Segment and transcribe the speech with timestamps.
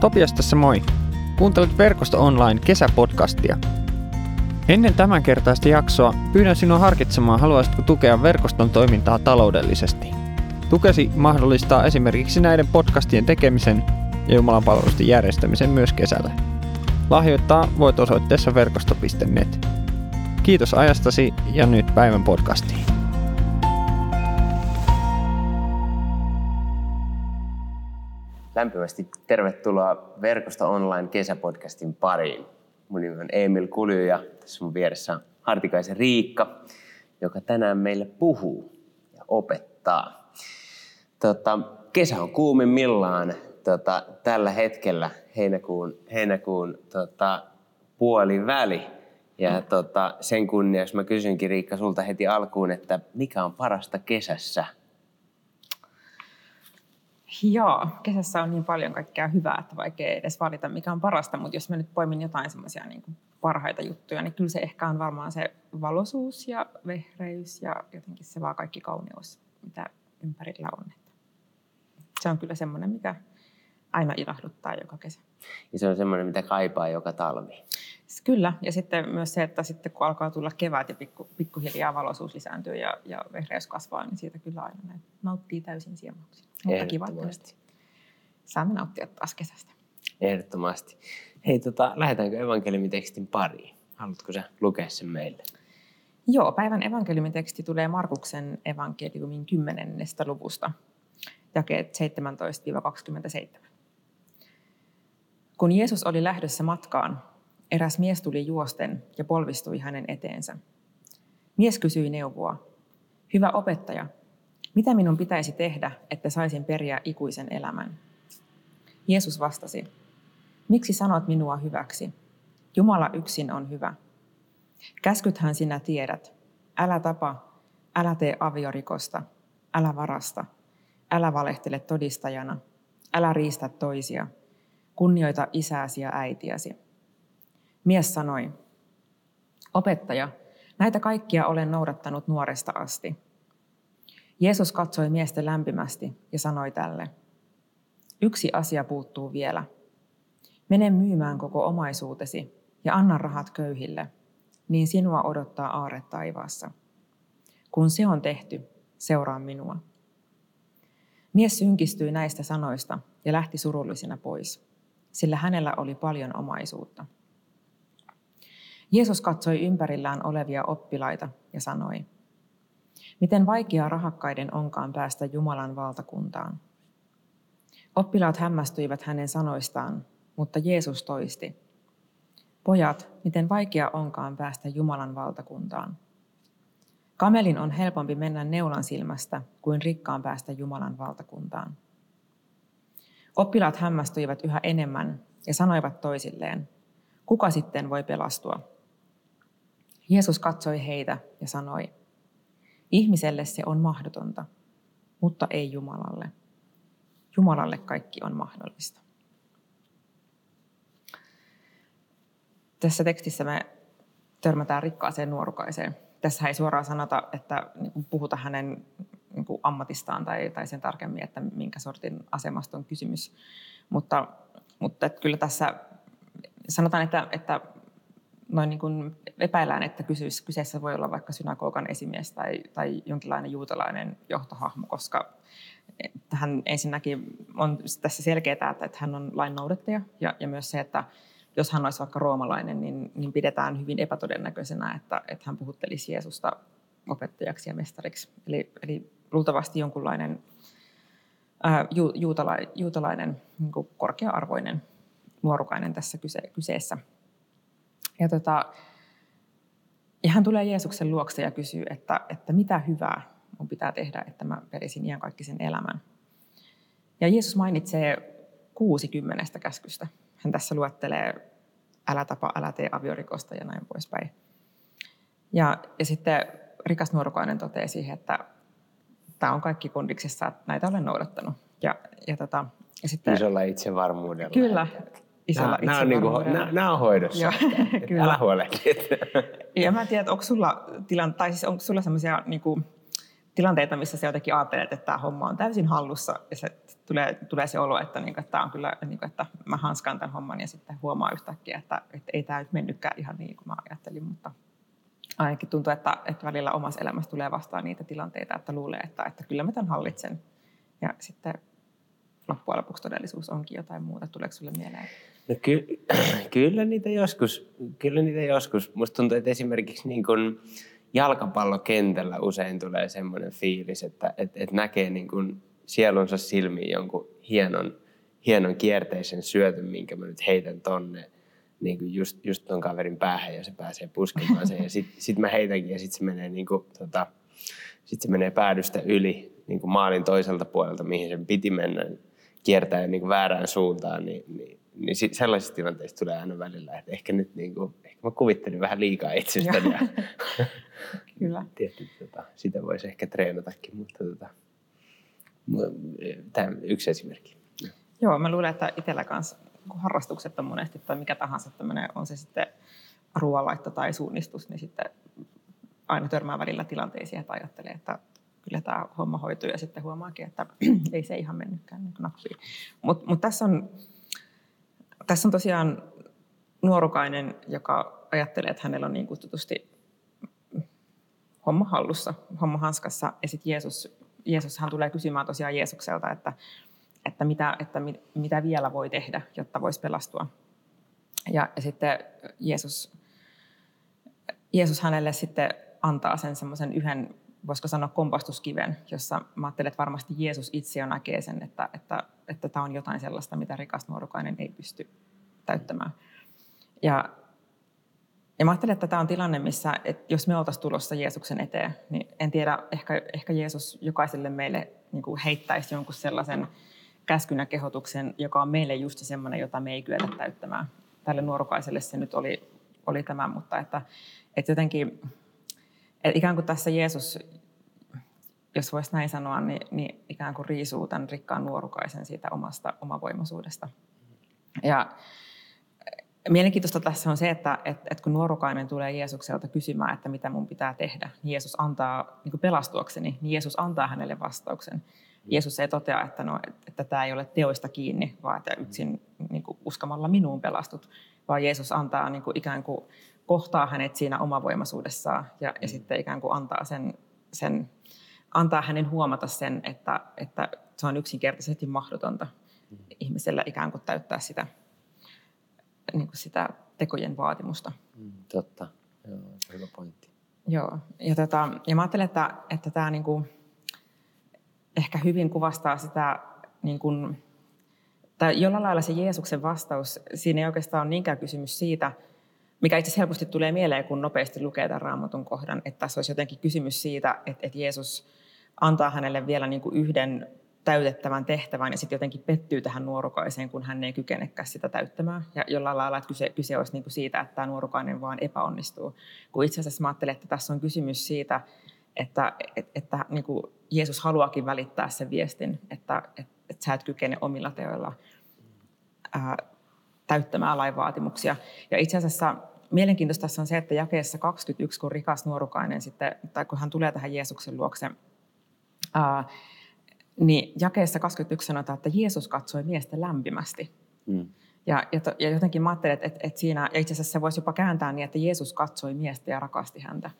[0.00, 0.82] Topias tässä moi.
[1.38, 3.58] Kuuntelet Verkosto Online kesäpodcastia.
[4.68, 10.10] Ennen tämän kertaista jaksoa pyydän sinua harkitsemaan, haluaisitko tukea verkoston toimintaa taloudellisesti.
[10.70, 13.84] Tukesi mahdollistaa esimerkiksi näiden podcastien tekemisen
[14.28, 16.30] ja Jumalan palvelusten järjestämisen myös kesällä.
[17.10, 19.66] Lahjoittaa voit osoitteessa verkosto.net.
[20.42, 22.85] Kiitos ajastasi ja nyt päivän podcastiin.
[28.56, 32.46] Lämpimästi tervetuloa Verkosto Online kesäpodcastin pariin.
[32.88, 36.60] Mun nimi on Emil Kulju ja tässä mun vieressä on Hartikaisen Riikka,
[37.20, 38.72] joka tänään meille puhuu
[39.16, 40.32] ja opettaa.
[41.20, 41.58] Tota,
[41.92, 43.34] kesä on kuumimmillaan
[43.64, 47.46] tota, tällä hetkellä heinäkuun, heinäkuun tota,
[47.98, 48.86] puoliväli.
[49.38, 54.64] Ja tota, sen kunniaksi mä kysynkin Riikka sulta heti alkuun, että mikä on parasta kesässä?
[57.42, 61.56] Joo, kesässä on niin paljon kaikkea hyvää, että vaikea edes valita mikä on parasta, mutta
[61.56, 63.02] jos mä nyt poimin jotain semmoisia niin
[63.40, 68.40] parhaita juttuja, niin kyllä se ehkä on varmaan se valoisuus ja vehreys ja jotenkin se
[68.40, 69.86] vaan kaikki kauneus, mitä
[70.22, 70.84] ympärillä on.
[72.20, 73.14] Se on kyllä semmoinen, mikä
[73.96, 75.20] aina ilahduttaa joka kesä.
[75.72, 77.64] Ja se on semmoinen, mitä kaipaa joka talvi.
[78.24, 82.34] Kyllä, ja sitten myös se, että sitten kun alkaa tulla kevät ja pikku, pikkuhiljaa valoisuus
[82.34, 86.48] lisääntyy ja, ja vehreys kasvaa, niin siitä kyllä aina näin nauttii täysin siemauksia.
[86.64, 87.54] Mutta kiva, että
[88.44, 89.72] saamme nauttia taas kesästä.
[90.20, 90.98] Ehdottomasti.
[91.46, 93.76] Hei, tota, lähdetäänkö evankeliumitekstin pariin?
[93.96, 95.42] Haluatko sä lukea sen meille?
[96.26, 99.98] Joo, päivän evankeliumiteksti tulee Markuksen evankeliumin 10.
[100.26, 100.70] luvusta,
[101.54, 101.96] jakeet
[103.56, 103.65] 17-27.
[105.58, 107.22] Kun Jeesus oli lähdössä matkaan,
[107.70, 110.56] eräs mies tuli juosten ja polvistui hänen eteensä.
[111.56, 112.66] Mies kysyi neuvoa.
[113.34, 114.06] Hyvä opettaja,
[114.74, 117.98] mitä minun pitäisi tehdä, että saisin periä ikuisen elämän?
[119.08, 119.84] Jeesus vastasi,
[120.68, 122.14] miksi sanot minua hyväksi?
[122.76, 123.94] Jumala yksin on hyvä.
[125.02, 126.32] Käskythän sinä tiedät.
[126.78, 127.52] Älä tapa,
[127.94, 129.22] älä tee aviorikosta,
[129.74, 130.44] älä varasta,
[131.10, 132.58] älä valehtele todistajana,
[133.14, 134.26] älä riistä toisia,
[134.96, 136.76] kunnioita isääsi ja äitiäsi.
[137.84, 138.52] Mies sanoi,
[139.74, 140.28] opettaja,
[140.78, 143.16] näitä kaikkia olen noudattanut nuoresta asti.
[144.40, 147.10] Jeesus katsoi miestä lämpimästi ja sanoi tälle,
[148.22, 149.64] yksi asia puuttuu vielä.
[150.68, 152.54] Mene myymään koko omaisuutesi
[152.84, 154.10] ja anna rahat köyhille,
[154.68, 156.70] niin sinua odottaa aare taivaassa.
[157.70, 158.60] Kun se on tehty,
[158.98, 159.76] seuraa minua.
[161.32, 164.65] Mies synkistyi näistä sanoista ja lähti surullisena pois,
[165.16, 167.06] sillä hänellä oli paljon omaisuutta.
[168.92, 172.04] Jeesus katsoi ympärillään olevia oppilaita ja sanoi,
[173.20, 176.60] miten vaikeaa rahakkaiden onkaan päästä Jumalan valtakuntaan.
[177.96, 180.06] Oppilaat hämmästyivät hänen sanoistaan,
[180.36, 181.56] mutta Jeesus toisti,
[182.64, 185.96] pojat, miten vaikea onkaan päästä Jumalan valtakuntaan.
[187.16, 191.76] Kamelin on helpompi mennä neulan silmästä kuin rikkaan päästä Jumalan valtakuntaan.
[193.36, 196.68] Oppilaat hämmästyivät yhä enemmän ja sanoivat toisilleen,
[197.26, 198.76] kuka sitten voi pelastua?
[200.08, 201.90] Jeesus katsoi heitä ja sanoi,
[202.90, 204.44] ihmiselle se on mahdotonta,
[205.20, 206.32] mutta ei Jumalalle.
[207.36, 209.00] Jumalalle kaikki on mahdollista.
[212.80, 213.60] Tässä tekstissä me
[214.40, 215.96] törmätään rikkaaseen nuorukaiseen.
[216.20, 218.86] Tässä ei suoraan sanota, että niin puhuta hänen
[219.36, 223.34] niin ammatistaan tai, tai sen tarkemmin, että minkä sortin asemasta on kysymys.
[223.90, 224.28] Mutta,
[224.78, 225.74] mutta kyllä tässä
[226.68, 227.60] sanotaan, että, että
[228.48, 230.02] noin niin kuin epäillään, että
[230.44, 235.32] kyseessä voi olla vaikka synagogan esimies tai, tai jonkinlainen juutalainen johtohahmo, koska
[236.30, 241.04] hän ensinnäkin on tässä selkeää, että hän on lain noudattaja ja, ja myös se, että
[241.56, 246.52] jos hän olisi vaikka roomalainen, niin, niin pidetään hyvin epätodennäköisenä, että, että hän puhuttelisi Jeesusta
[247.08, 248.28] opettajaksi ja mestariksi.
[248.46, 250.42] Eli, eli luultavasti jonkunlainen
[251.62, 254.82] ää, ju, juutala, juutalainen niin korkea-arvoinen
[255.42, 256.98] nuorukainen tässä kyse, kyseessä.
[258.20, 258.72] Ja, tota,
[260.24, 264.44] ja hän tulee Jeesuksen luokse ja kysyy, että, että mitä hyvää mun pitää tehdä, että
[264.44, 266.00] mä perisin iankaikkisen elämän.
[267.20, 268.36] Ja Jeesus mainitsee
[268.74, 270.06] 60 käskystä.
[270.36, 271.52] Hän tässä luettelee
[272.08, 274.30] älä tapa, älä tee aviorikosta ja näin poispäin.
[275.52, 276.46] Ja, ja sitten
[276.86, 278.38] rikas nuorukainen toteaa siihen, että
[279.38, 281.54] tämä on kaikki kondiksessa, että näitä olen noudattanut.
[281.82, 281.94] Ja,
[282.26, 282.64] ja, tota,
[283.02, 284.50] ja sitten, Isolla itsevarmuudella.
[284.50, 284.86] Kyllä
[285.48, 287.42] isolla nämä, on, niinku, nämä, nämä on hoidossa.
[287.42, 287.52] Joo,
[288.08, 288.24] kyllä.
[288.24, 288.76] Älä huolehdi.
[289.84, 292.84] ja mä en tiedä, onko sulla, tilan, tai siis onko sulla sellaisia niin kuin,
[293.54, 296.66] tilanteita, missä se jotenkin ajattelet, että tämä homma on täysin hallussa ja se
[297.06, 299.76] tulee, tulee se olo, että, niin kuin, että, tämä on kyllä, niin kuin, että mä
[299.76, 303.56] hanskaan tämän homman ja sitten huomaa yhtäkkiä, että, että ei tämä nyt mennytkään ihan niin
[303.56, 304.50] kuin mä ajattelin, mutta
[305.38, 309.44] ainakin tuntuu, että, että välillä omassa elämässä tulee vastaan niitä tilanteita, että luulee, että, että
[309.44, 310.42] kyllä mä tämän hallitsen.
[311.00, 311.54] Ja sitten
[312.48, 314.26] loppujen lopuksi todellisuus onkin jotain muuta.
[314.26, 315.08] Tuleeko sinulle mieleen?
[315.48, 316.04] No ky-
[316.52, 318.94] kyllä niitä joskus, kyllä niitä joskus.
[318.94, 320.60] Musta tuntuu, että esimerkiksi niin kun
[321.14, 327.96] jalkapallokentällä usein tulee semmoinen fiilis, että et, et näkee niin kun sielunsa silmiin jonkun hienon,
[328.46, 331.30] hienon kierteisen syötön, minkä mä nyt heitän tonne
[331.80, 334.82] niin kuin just, just ton kaverin päähän ja se pääsee puskemaan sen.
[334.82, 337.26] Ja sitten sit mä heitänkin ja sitten se menee, niin kuin, tota,
[338.04, 342.06] sit se menee päädystä yli niin kuin maalin toiselta puolelta, mihin sen piti mennä,
[342.64, 344.24] kiertää niin kuin väärään suuntaan.
[344.24, 348.20] Niin, niin, niin sit sellaisissa tilanteissa tulee aina välillä, että ehkä nyt niin kuin, ehkä
[348.22, 349.92] mä kuvittelin vähän liikaa itsestäni.
[349.92, 349.98] Ja,
[351.38, 351.64] Kyllä.
[351.74, 354.48] Tietysti, tota, sitä voisi ehkä treenatakin, mutta tota,
[356.52, 357.56] tämä yksi esimerkki.
[358.20, 359.56] Joo, mä luulen, että itsellä kanssa
[359.94, 362.66] harrastukset on monesti tai mikä tahansa tämmöinen, on se sitten
[363.34, 365.10] ruoanlaitto tai suunnistus, niin sitten
[366.08, 368.18] aina törmää välillä tilanteisiin, että ajattelee, että
[368.62, 370.66] kyllä tämä homma hoituu ja sitten huomaakin, että
[371.12, 372.56] ei se ihan mennytkään niin nappiin.
[373.02, 373.90] Mutta mut tässä, on,
[375.26, 376.02] tässä on tosiaan
[376.82, 379.96] nuorukainen, joka ajattelee, että hänellä on niin kutsutusti
[381.66, 383.32] homma hallussa, homma hanskassa.
[383.42, 386.52] Ja sitten Jeesus, Jeesus hän tulee kysymään tosiaan Jeesukselta, että,
[387.26, 390.46] että, mitä, että mit, mitä vielä voi tehdä, jotta voisi pelastua.
[391.52, 392.18] Ja, ja sitten
[392.60, 393.12] Jeesus,
[394.72, 395.70] Jeesus hänelle sitten
[396.02, 397.34] antaa sen semmoisen yhden,
[397.66, 402.22] voisiko sanoa kompastuskiven, jossa mä ajattelen, että varmasti Jeesus itse jo näkee sen, että, että,
[402.48, 405.10] että tämä on jotain sellaista, mitä rikas nuorukainen ei pysty
[405.66, 406.10] täyttämään.
[407.02, 407.28] Ja
[408.58, 411.96] ja mä ajattelen, että tämä on tilanne, missä että jos me oltaisiin tulossa Jeesuksen eteen,
[412.10, 416.68] niin en tiedä, ehkä, ehkä Jeesus jokaiselle meille niin kuin heittäisi jonkun sellaisen
[417.26, 420.86] käskyn ja kehotuksen, joka on meille just semmoinen, jota me ei kyetä täyttämään.
[421.24, 422.70] Tälle nuorukaiselle se nyt oli,
[423.06, 424.02] oli tämä, mutta että,
[424.56, 425.20] että jotenkin,
[426.24, 427.38] että ikään kuin tässä Jeesus,
[428.74, 433.88] jos voisi näin sanoa, niin, niin ikään kuin riisuu tämän rikkaan nuorukaisen siitä omasta omavoimaisuudesta.
[434.82, 435.10] Ja
[436.48, 440.66] Mielenkiintoista tässä on se, että, että, että kun nuorukainen tulee Jeesukselta kysymään, että mitä mun
[440.66, 445.02] pitää tehdä, niin Jeesus antaa, niin kuin pelastuakseni, niin Jeesus antaa hänelle vastauksen.
[445.46, 449.62] Jeesus ei totea, että, no, että tämä ei ole teoista kiinni, vaan että yksin niin
[449.62, 451.10] kuin uskamalla minuun pelastut,
[451.48, 453.04] vaan Jeesus antaa niin kuin ikään kuin
[453.46, 457.14] kohtaa hänet siinä omavoimaisuudessaan ja, ja sitten ikään kuin antaa, sen,
[457.52, 457.90] sen,
[458.54, 462.46] antaa hänen huomata sen, että, että se on yksinkertaisesti mahdotonta
[463.20, 464.66] ihmisellä ikään kuin täyttää sitä
[466.12, 467.92] niin kuin sitä tekojen vaatimusta.
[468.14, 468.86] Mm, totta,
[469.28, 469.38] Joo,
[469.72, 470.30] hyvä pointti.
[470.68, 473.48] Joo, ja, tota, ja mä ajattelen, että, että tämä niin kuin,
[474.96, 476.38] ehkä hyvin kuvastaa sitä,
[476.82, 477.42] niin kuin,
[478.38, 482.12] tai jollain lailla se Jeesuksen vastaus, siinä ei oikeastaan ole niinkään kysymys siitä,
[482.80, 486.32] mikä itse asiassa helposti tulee mieleen, kun nopeasti lukee tämän raamatun kohdan, että tässä olisi
[486.32, 488.28] jotenkin kysymys siitä, että, että Jeesus
[488.80, 490.48] antaa hänelle vielä niin kuin yhden
[490.84, 495.42] täytettävän tehtävän ja sitten jotenkin pettyy tähän nuorukaiseen, kun hän ei kykenekään sitä täyttämään.
[495.54, 499.16] Ja jollain lailla, että kyse, kyse olisi niin kuin siitä, että tämä nuorukainen vaan epäonnistuu.
[499.52, 501.60] Kun itse asiassa mä ajattelen, että tässä on kysymys siitä,
[502.16, 507.04] että, että, että niin kuin Jeesus haluakin välittää sen viestin, että, että, että sä et
[507.04, 508.12] kykene omilla teoilla
[509.32, 509.56] ää,
[510.26, 511.56] täyttämään lain vaatimuksia.
[511.90, 512.56] Ja itse asiassa
[512.90, 517.12] mielenkiintoista tässä on se, että jakeessa 21, kun rikas nuorukainen sitten, tai kun hän tulee
[517.12, 518.10] tähän Jeesuksen luokse,
[519.14, 519.44] ää,
[520.40, 523.92] niin jakeessa 21 sanotaan, että Jeesus katsoi miestä lämpimästi.
[524.26, 524.48] Mm.
[524.86, 527.40] Ja, ja, to, ja jotenkin mä ajattelen, että, että, että siinä, ja itse asiassa se
[527.40, 530.26] voisi jopa kääntää niin, että Jeesus katsoi miestä ja rakasti häntä.
[530.26, 530.30] E,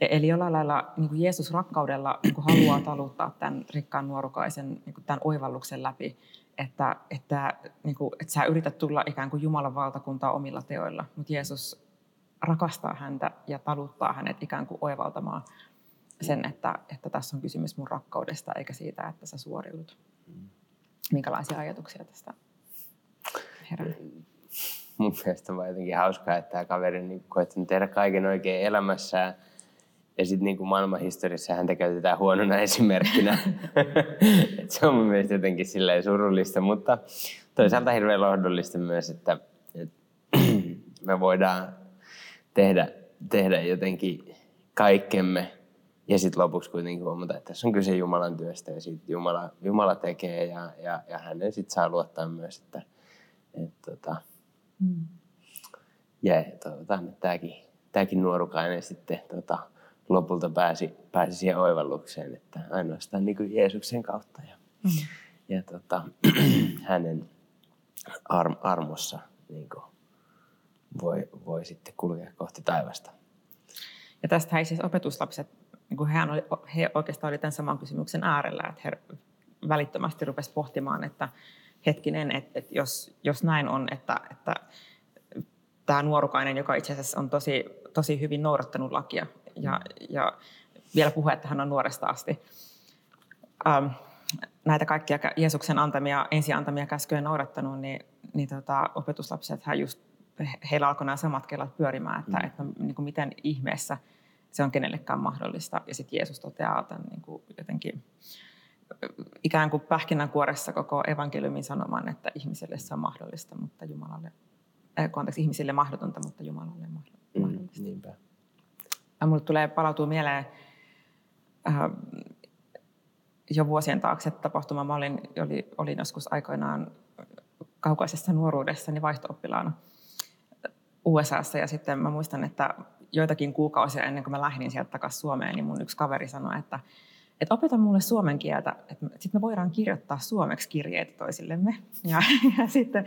[0.00, 4.94] eli jollain lailla niin kuin Jeesus rakkaudella niin kuin haluaa taluttaa tämän rikkaan nuorukaisen niin
[4.94, 6.18] kuin tämän oivalluksen läpi,
[6.58, 11.32] että, että, niin kuin, että sä yrität tulla ikään kuin Jumalan valtakuntaa omilla teoilla, mutta
[11.32, 11.90] Jeesus
[12.42, 15.42] rakastaa häntä ja taluttaa hänet ikään kuin oivaltamaan
[16.20, 19.98] sen, että, että tässä on kysymys mun rakkaudesta eikä siitä, että sä suoriudut.
[21.12, 22.34] Minkälaisia ajatuksia tästä
[23.70, 23.94] herää?
[24.98, 29.34] Mun mielestä on jotenkin hauskaa, että tämä kaveri on niin koettanut tehdä kaiken oikein elämässään.
[30.20, 33.38] Ja sitten niin maailmanhistoriassa häntä käytetään huonona esimerkkinä.
[34.58, 36.98] Et se on mun mielestä jotenkin silleen surullista, mutta
[37.54, 39.38] toisaalta hirveän lohdullista myös, että,
[39.74, 39.94] että
[41.06, 41.76] me voidaan
[42.54, 42.88] tehdä,
[43.30, 44.34] tehdä jotenkin
[44.74, 45.52] kaikkemme
[46.08, 49.94] ja sitten lopuksi kuitenkin huomata, että tässä on kyse Jumalan työstä ja siitä Jumala, Jumala
[49.94, 52.82] tekee ja, ja, ja hänen sitten saa luottaa myös, että
[53.54, 54.16] et, tota,
[54.80, 55.06] mm.
[56.22, 57.54] ja toivotaan, että tämäkin,
[57.92, 59.58] tämäkin nuorukainen sitten tota,
[60.08, 64.90] lopulta pääsi, pääsi siihen oivallukseen, että ainoastaan niin kuin Jeesuksen kautta ja, mm.
[65.48, 66.02] ja tota,
[66.88, 67.30] hänen
[68.28, 69.84] arm, armossa niin kuin
[71.02, 73.10] voi, voi sitten kulkea kohti taivasta.
[74.22, 75.48] Ja tästä ei siis opetuslapset,
[75.90, 76.44] niin kuin he, oli,
[76.76, 79.16] he oikeastaan olivat tämän saman kysymyksen äärellä, että he
[79.68, 81.28] välittömästi rupesivat pohtimaan, että
[81.86, 84.54] hetkinen, että, että jos, jos näin on, että, että
[85.86, 87.64] tämä nuorukainen, joka itse asiassa on tosi,
[87.94, 89.26] tosi hyvin noudattanut lakia
[89.62, 90.32] ja, ja
[90.94, 92.38] vielä puhuu, että hän on nuoresta asti,
[93.66, 93.86] ähm,
[94.64, 98.00] näitä kaikkia Jeesuksen antamia, ensi antamia käskyjä noudattanut, niin,
[98.34, 100.00] niin tota, opetuslapset hän just,
[100.70, 102.46] heillä alkoi nämä samat kelat pyörimään, että, mm.
[102.46, 103.98] että niin kuin miten ihmeessä
[104.50, 105.80] se on kenellekään mahdollista.
[105.86, 108.04] Ja sitten Jeesus toteaa tämän niin kuin jotenkin
[109.44, 114.32] ikään kuin pähkinänkuoressa koko evankeliumin sanoman, että ihmiselle se on mahdollista, mutta Jumalalle,
[114.98, 117.80] äh, anteeksi, ihmisille mahdotonta, mutta Jumalalle mahdollista.
[117.80, 118.14] Mm, niinpä.
[119.26, 120.46] Mulle tulee palautua mieleen
[121.68, 121.74] äh,
[123.50, 124.84] jo vuosien taakse tapahtuma.
[124.84, 126.90] Mä olin, oli, olin joskus aikoinaan
[127.80, 129.72] kaukaisessa nuoruudessani vaihto-oppilaana
[131.04, 132.74] USAssa ja sitten mä muistan, että
[133.12, 136.80] joitakin kuukausia ennen kuin mä lähdin sieltä takaisin Suomeen, niin mun yksi kaveri sanoi, että
[137.40, 141.76] että opeta mulle suomen kieltä, että sitten me voidaan kirjoittaa suomeksi kirjeitä toisillemme.
[142.04, 142.22] Ja,
[142.58, 143.04] ja sitten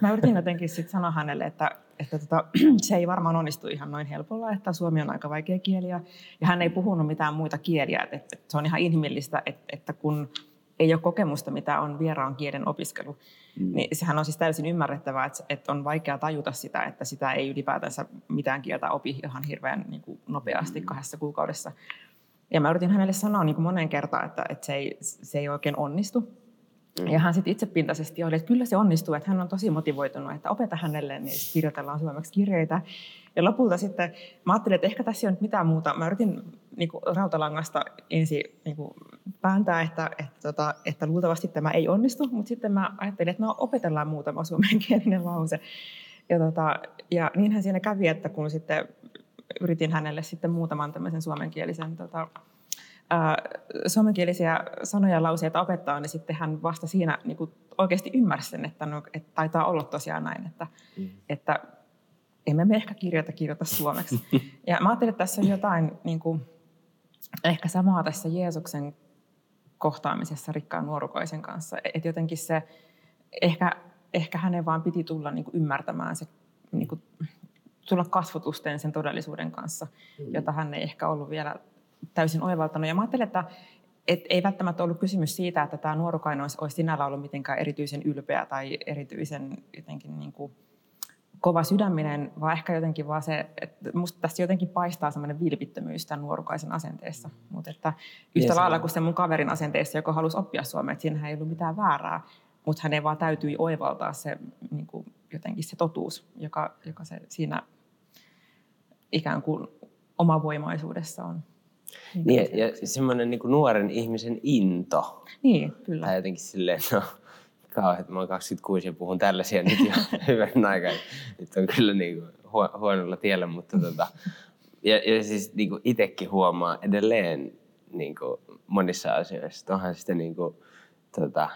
[0.00, 2.44] mä yritin jotenkin sit sanoa hänelle, että, että tota,
[2.86, 5.88] se ei varmaan onnistu ihan noin helpolla, että suomi on aika vaikea kieli.
[5.88, 6.00] Ja,
[6.40, 9.92] ja hän ei puhunut mitään muita kieliä, että, että se on ihan inhimillistä, että, että
[9.92, 10.28] kun
[10.78, 13.18] ei ole kokemusta, mitä on vieraan kielen opiskelu,
[13.60, 13.74] mm.
[13.74, 17.50] niin sehän on siis täysin ymmärrettävää, että, että on vaikea tajuta sitä, että sitä ei
[17.50, 20.86] ylipäätänsä mitään kieltä opi ihan hirveän niin kuin nopeasti mm.
[20.86, 21.72] kahdessa kuukaudessa.
[22.50, 25.48] Ja mä yritin hänelle sanoa niin kuin moneen kertaan, että, että se, ei, se ei
[25.48, 26.20] oikein onnistu.
[27.00, 27.06] Mm.
[27.06, 30.50] Ja hän sitten itsepintaisesti oli, että kyllä se onnistuu, että hän on tosi motivoitunut, että
[30.50, 32.80] opeta hänelle, niin kirjoitellaan suomeksi kirjeitä.
[33.36, 34.12] Ja lopulta sitten
[34.44, 35.94] mä ajattelin, että ehkä tässä ei ole mitään muuta.
[35.94, 36.42] Mä yritin
[36.76, 38.90] niin kuin rautalangasta ensin niin kuin
[39.40, 43.54] pääntää, että, että, tota, että luultavasti tämä ei onnistu, mutta sitten mä ajattelin, että no
[43.58, 45.60] opetellaan muutama suomenkielinen lause.
[46.28, 46.76] Ja, tota,
[47.10, 48.88] ja niinhän siinä kävi, että kun sitten
[49.60, 52.28] yritin hänelle sitten muutaman tämmöisen suomenkielisen tota,
[53.10, 53.36] ää,
[53.86, 58.64] suomenkielisiä sanoja ja lauseita opettaa, niin sitten hän vasta siinä niin kuin oikeasti ymmärsi sen,
[58.64, 61.10] että, no, että taitaa olla tosiaan näin, että, mm.
[61.28, 61.60] että
[62.46, 64.24] emme me ehkä kirjoita kirjoita suomeksi.
[64.66, 66.40] Ja mä ajattelin, että tässä on jotain niin kuin,
[67.44, 68.96] ehkä samaa tässä Jeesuksen
[69.78, 71.76] kohtaamisessa rikkaan nuorukoisen kanssa.
[71.94, 72.62] Että jotenkin se,
[73.42, 73.72] ehkä,
[74.14, 76.26] ehkä hänen vaan piti tulla niin kuin ymmärtämään se
[76.72, 77.02] niin kuin,
[77.88, 79.86] tulla kasvotusten sen todellisuuden kanssa,
[80.18, 80.34] mm.
[80.34, 81.56] jota hän ei ehkä ollut vielä
[82.14, 82.88] täysin oivaltanut.
[82.88, 83.44] Ja mä ajattelen, että
[84.08, 88.02] et ei välttämättä ollut kysymys siitä, että tämä nuorukainen olisi, olisi sinällä ollut mitenkään erityisen
[88.02, 90.52] ylpeä tai erityisen jotenkin niin kuin
[91.40, 96.22] kova sydäminen, vaan ehkä jotenkin vaan se, että musta tässä jotenkin paistaa semmoinen vilpittömyys tämän
[96.22, 97.30] nuorukaisen asenteessa.
[97.50, 97.92] Mutta että
[98.34, 101.34] yhtä yes, lailla kuin se mun kaverin asenteessa, joka halusi oppia suomea, että siinähän ei
[101.34, 102.20] ollut mitään väärää,
[102.66, 104.38] mutta hänen vaan täytyi oivaltaa se
[104.70, 107.62] niin kuin jotenkin se totuus, joka, joka se siinä
[109.14, 109.66] ikään kuin
[110.18, 111.42] omavoimaisuudessa on.
[112.14, 115.24] Niin, niin ja, ja semmoinen niin nuoren ihmisen into.
[115.42, 116.06] Niin, kyllä.
[116.06, 117.02] Tai jotenkin silleen, no
[117.74, 119.92] kauhean, mä oon 26 ja puhun tällaisia nyt jo
[120.28, 120.92] hyvän aikaa.
[121.40, 122.30] Nyt on kyllä niin kuin
[122.80, 124.06] huonolla tiellä, mutta tota,
[124.82, 127.52] ja, ja siis niin kuin itsekin huomaa edelleen
[127.92, 129.74] niin kuin monissa asioissa.
[129.74, 130.54] Onhan sitten niin kuin,
[131.20, 131.48] tota,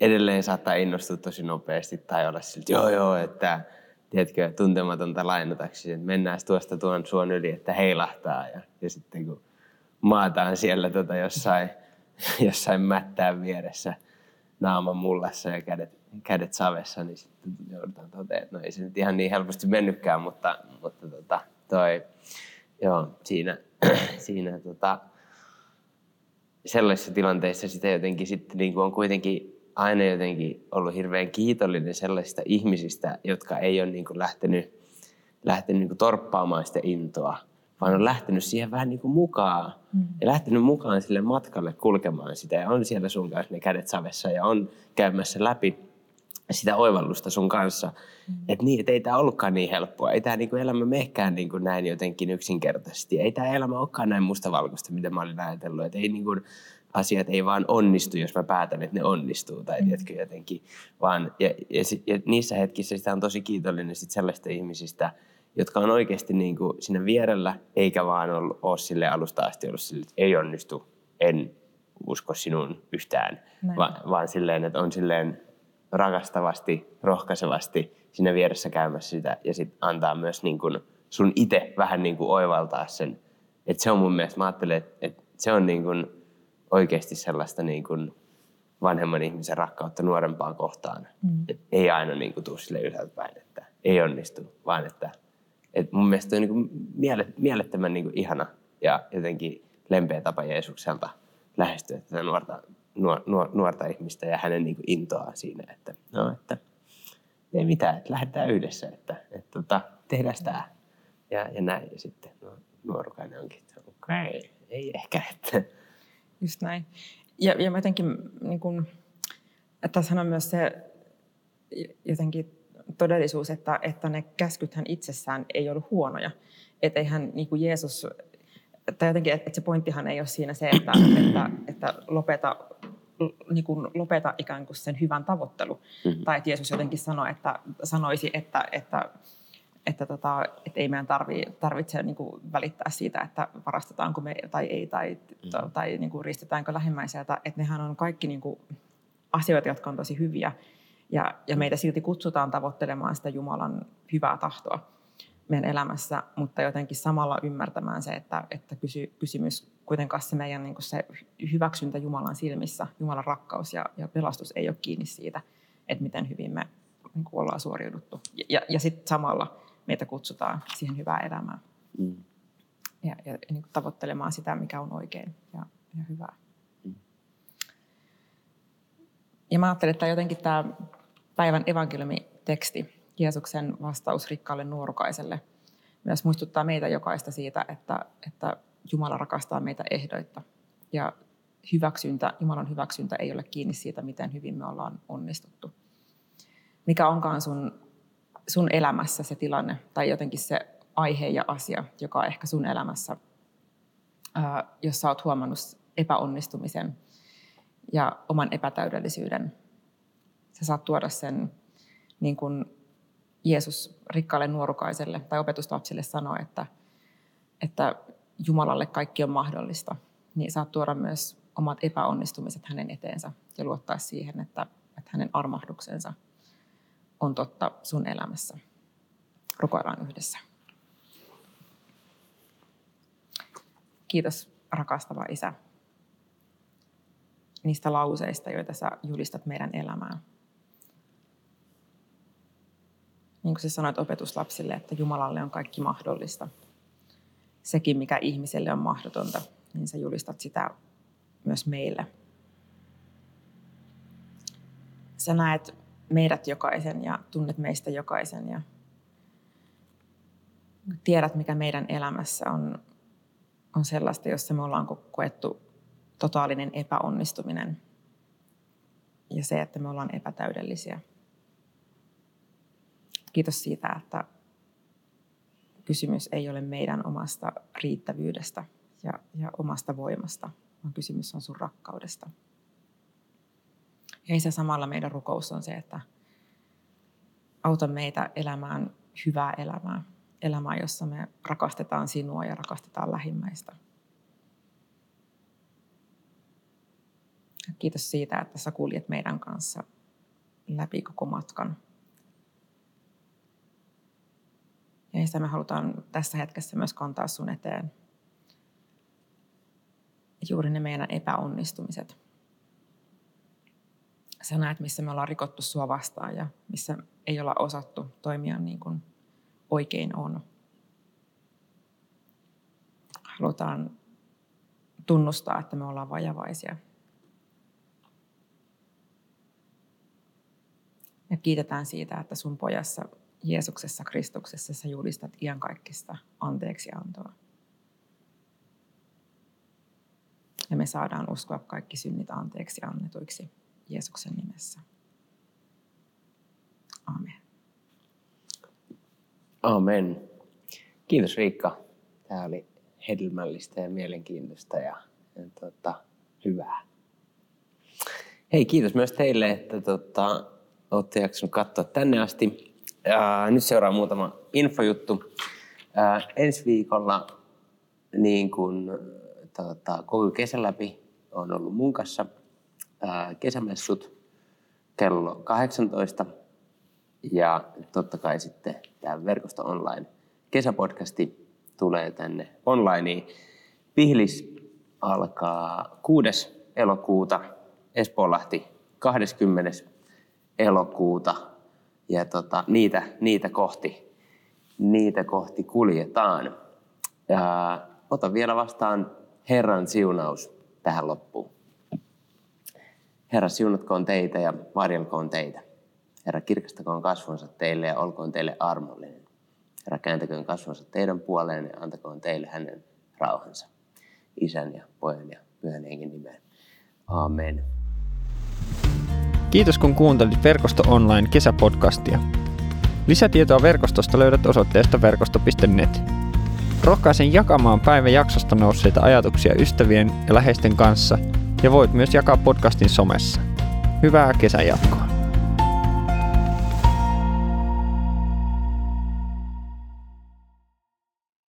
[0.00, 3.60] edelleen saattaa innostua tosi nopeasti tai olla siltä, joo joo, että
[4.10, 8.48] tiedätkö, tuntematonta lainataksi, että mennään tuosta tuon suon yli, että heilahtaa.
[8.48, 9.40] Ja, ja sitten kun
[10.00, 11.70] maataan siellä tota jossain,
[12.46, 13.94] jossain mättään vieressä
[14.60, 15.90] naama mullassa ja kädet,
[16.22, 20.20] kädet savessa, niin sitten joudutaan toteen, että no ei se nyt ihan niin helposti mennytkään,
[20.20, 22.02] mutta, mutta tota, toi,
[22.82, 23.58] joo, siinä,
[24.18, 24.98] siinä tota,
[26.66, 32.42] sellaisissa tilanteissa sitä jotenkin sitten niin kuin on kuitenkin aina jotenkin ollut hirveän kiitollinen sellaisista
[32.44, 34.72] ihmisistä, jotka ei ole niin kuin lähtenyt,
[35.44, 37.38] lähtenyt niin kuin torppaamaan sitä intoa,
[37.80, 39.72] vaan on lähtenyt siihen vähän niin kuin mukaan.
[39.92, 40.06] Mm.
[40.20, 44.30] Ja lähtenyt mukaan sille matkalle kulkemaan sitä ja on siellä sun kanssa ne kädet savessa
[44.30, 45.78] ja on käymässä läpi
[46.50, 47.92] sitä oivallusta sun kanssa.
[48.28, 48.34] Mm.
[48.48, 50.12] Että niin, et ei tämä ollutkaan niin helppoa.
[50.12, 53.20] Ei tämä niinku elämä mehkään niinku näin jotenkin yksinkertaisesti.
[53.20, 55.86] Ei tämä elämä olekaan näin mustavalkoista, mitä mä olin ajatellut.
[55.86, 56.36] Et ei niinku,
[56.96, 59.86] asiat ei vaan onnistu, jos mä päätän, että ne onnistuu tai mm.
[59.86, 60.62] tiedätkö, jotenkin.
[61.00, 65.10] Vaan, ja, ja, ja, niissä hetkissä sitä on tosi kiitollinen sit sellaista ihmisistä,
[65.56, 69.80] jotka on oikeasti niin kuin siinä vierellä, eikä vaan ollut, ole sille alusta asti ollut
[69.80, 70.86] sille, että ei onnistu,
[71.20, 71.50] en
[72.06, 73.40] usko sinun yhtään,
[73.76, 75.40] Va, vaan silleen, että on silleen
[75.92, 80.78] rakastavasti, rohkaisevasti siinä vieressä käymässä sitä ja sitten antaa myös niin kuin
[81.10, 83.18] sun itse vähän niin kuin oivaltaa sen
[83.66, 86.06] Et se on mun mielestä, mä ajattelen, että, että se on niin kuin
[86.70, 88.14] oikeasti sellaista niin kuin
[88.82, 91.08] vanhemman ihmisen rakkautta nuorempaa kohtaan.
[91.22, 91.44] Mm.
[91.48, 95.10] Et ei aina niin kuin tule sille ylhäältä päin, että ei onnistu, vaan että,
[95.74, 96.70] että mun mielestä on niin kuin
[97.38, 98.46] mielettömän niin kuin ihana
[98.80, 101.08] ja jotenkin lempeä tapa Jeesukselta
[101.56, 102.62] lähestyä tätä nuorta,
[102.94, 106.56] nuor, nuor, nuorta ihmistä ja hänen niin kuin intoa siinä, että, no, että
[107.54, 110.68] ei mitään, että lähdetään yhdessä, että, että, että tota, tehdään tämä
[111.30, 111.88] ja, ja näin.
[111.92, 112.52] Ja sitten no,
[112.84, 115.22] nuorukainen onkin, että okei, okay, ei ehkä.
[115.30, 115.85] Että.
[116.40, 116.86] Just näin.
[117.40, 118.86] Ja, ja mä jotenkin, niin kun,
[119.82, 120.72] että tässä on myös se
[122.04, 122.56] jotenkin
[122.98, 126.30] todellisuus, että, että ne käskythän itsessään ei ollut huonoja.
[126.82, 128.06] Että eihän niin kuin Jeesus,
[128.98, 130.92] tai jotenkin, että se pointtihan ei ole siinä se, että,
[131.26, 132.56] että, että lopeta
[133.50, 135.80] niin kuin lopeta ikään kuin sen hyvän tavoittelu.
[136.04, 136.24] Mm-hmm.
[136.24, 139.10] Tai että Jeesus jotenkin sanoi, että, sanoisi, että, että,
[139.86, 144.66] että, tota, että ei meidän tarvi, tarvitse niin kuin välittää siitä, että varastetaanko me tai
[144.66, 145.70] ei, tai, mm-hmm.
[145.70, 147.20] tai niin kuin ristetäänkö lähimmäisiä.
[147.20, 148.58] Että nehän on kaikki niin kuin
[149.32, 150.52] asioita, jotka on tosi hyviä.
[151.10, 154.86] Ja, ja meitä silti kutsutaan tavoittelemaan sitä Jumalan hyvää tahtoa
[155.48, 160.74] meidän elämässä, mutta jotenkin samalla ymmärtämään se, että, että kysy, kysymys kuitenkaan se meidän niin
[160.78, 161.06] se
[161.52, 165.40] hyväksyntä Jumalan silmissä, Jumalan rakkaus ja, ja pelastus ei ole kiinni siitä,
[165.88, 166.66] että miten hyvin me
[167.14, 168.20] niin kuin ollaan suoriuduttu.
[168.48, 171.60] Ja, ja sitten samalla meitä kutsutaan siihen hyvään elämään
[171.98, 172.16] mm.
[173.02, 175.66] ja, ja niin kuin tavoittelemaan sitä, mikä on oikein ja,
[175.98, 176.34] ja hyvää.
[176.84, 176.94] Mm.
[179.50, 180.64] Ja mä ajattelen, että jotenkin tämä
[181.36, 185.40] päivän evankeliumiteksti, Jeesuksen vastaus rikkaalle nuorukaiselle,
[186.04, 188.56] myös muistuttaa meitä jokaista siitä, että, että
[188.92, 190.42] Jumala rakastaa meitä ehdoitta.
[190.92, 191.12] Ja
[191.72, 195.72] hyväksyntä, Jumalan hyväksyntä ei ole kiinni siitä, miten hyvin me ollaan onnistuttu.
[196.86, 197.80] Mikä onkaan sun,
[198.48, 200.60] sun elämässä se tilanne tai jotenkin se
[200.96, 203.16] aihe ja asia, joka on ehkä sun elämässä,
[204.34, 205.58] ää, jos sä oot huomannut
[205.96, 206.98] epäonnistumisen
[207.92, 209.52] ja oman epätäydellisyyden.
[210.52, 211.52] Sä saat tuoda sen,
[212.20, 212.64] niin kuin
[213.44, 216.66] Jeesus rikkaalle nuorukaiselle tai opetuslapsille sanoi, että,
[217.60, 217.94] että
[218.46, 219.96] Jumalalle kaikki on mahdollista,
[220.34, 224.66] niin saat tuoda myös omat epäonnistumiset hänen eteensä ja luottaa siihen, että,
[224.98, 226.12] että hänen armahduksensa
[227.20, 228.58] on totta sun elämässä.
[229.58, 230.38] Rukoillaan yhdessä.
[234.08, 235.52] Kiitos rakastava Isä
[237.62, 240.20] niistä lauseista, joita sä julistat meidän elämään.
[243.42, 246.48] Niin kuin sä sanoit opetuslapsille, että Jumalalle on kaikki mahdollista–
[247.66, 249.42] sekin, mikä ihmiselle on mahdotonta,
[249.74, 250.70] niin sä julistat sitä
[251.44, 252.06] myös meille.
[255.16, 255.74] Sä näet
[256.10, 258.60] meidät jokaisen ja tunnet meistä jokaisen ja
[261.04, 262.78] tiedät, mikä meidän elämässä on,
[263.76, 265.60] on sellaista, jossa me ollaan koettu
[266.18, 267.82] totaalinen epäonnistuminen
[269.30, 271.00] ja se, että me ollaan epätäydellisiä.
[273.32, 274.24] Kiitos siitä, että
[275.84, 278.64] kysymys ei ole meidän omasta riittävyydestä
[279.02, 280.50] ja, ja omasta voimasta,
[280.84, 282.30] vaan kysymys on sun rakkaudesta.
[284.28, 286.00] Ja se samalla meidän rukous on se, että
[287.62, 288.94] auta meitä elämään
[289.26, 290.02] hyvää elämää.
[290.42, 293.76] Elämää, jossa me rakastetaan sinua ja rakastetaan lähimmäistä.
[297.78, 299.84] Kiitos siitä, että sä kuljet meidän kanssa
[300.68, 301.76] läpi koko matkan.
[305.12, 307.92] Ja sitä me halutaan tässä hetkessä myös kantaa sun eteen.
[310.48, 312.25] Juuri ne meidän epäonnistumiset.
[314.48, 318.80] Sä näet, missä me ollaan rikottu sua vastaan ja missä ei olla osattu toimia niin
[318.80, 319.02] kuin
[319.70, 320.44] oikein on.
[323.22, 323.90] Halutaan
[325.06, 326.76] tunnustaa, että me ollaan vajavaisia.
[331.30, 333.08] Ja kiitetään siitä, että sun pojassa
[333.42, 337.32] Jeesuksessa Kristuksessa sä julistat iankaikkista anteeksiantoa.
[340.70, 343.50] Ja me saadaan uskoa kaikki synnit anteeksi annetuiksi
[343.88, 344.80] Jeesuksen nimessä.
[347.06, 347.42] Amen.
[349.62, 350.30] Amen.
[351.08, 351.80] Kiitos Riikka.
[352.28, 352.66] Tämä oli
[353.08, 354.96] hedelmällistä ja mielenkiintoista ja,
[355.36, 355.94] ja tota,
[356.44, 356.82] hyvää.
[358.52, 360.50] Hei, kiitos myös teille, että tota,
[360.90, 362.74] olette jaksanut katsoa tänne asti.
[363.04, 365.24] Ja nyt seuraa muutama infojuttu.
[365.94, 367.26] Ää, ensi viikolla
[368.16, 368.98] niin kun,
[369.56, 371.00] tota, koko kesän läpi
[371.32, 372.26] on ollut mun kanssa
[373.40, 374.16] kesämessut
[374.96, 376.26] kello 18.
[377.32, 380.06] Ja totta kai sitten tämä verkosto online
[380.50, 383.26] kesäpodcasti tulee tänne online
[383.94, 384.56] Pihlis
[385.00, 386.70] alkaa 6.
[386.76, 387.40] elokuuta,
[387.94, 388.66] Espoolahti
[388.98, 389.70] 20.
[390.58, 391.34] elokuuta
[392.08, 394.16] ja tota, niitä, niitä, kohti,
[394.78, 396.56] niitä kohti kuljetaan.
[397.28, 397.80] Ja
[398.10, 399.10] otan vielä vastaan
[399.48, 400.50] Herran siunaus
[400.82, 401.55] tähän loppuun.
[403.32, 405.62] Herra, siunatkoon teitä ja varjelkoon teitä.
[406.26, 409.20] Herra, kirkastakoon kasvonsa teille ja olkoon teille armollinen.
[409.86, 412.84] Herra, kääntäköön kasvonsa teidän puoleen ja antakoon teille hänen
[413.18, 413.68] rauhansa.
[414.40, 416.42] Isän ja pojan ja pyhän hengen nimeen.
[417.06, 417.64] Amen.
[419.50, 422.18] Kiitos kun kuuntelit Verkosto Online kesäpodcastia.
[423.06, 426.02] Lisätietoa verkostosta löydät osoitteesta verkosto.net.
[426.84, 431.18] Rohkaisen jakamaan päivän jaksosta nousseita ajatuksia ystävien ja läheisten kanssa
[431.62, 433.40] ja voit myös jakaa podcastin somessa.
[434.02, 435.15] Hyvää kesän jatkoa.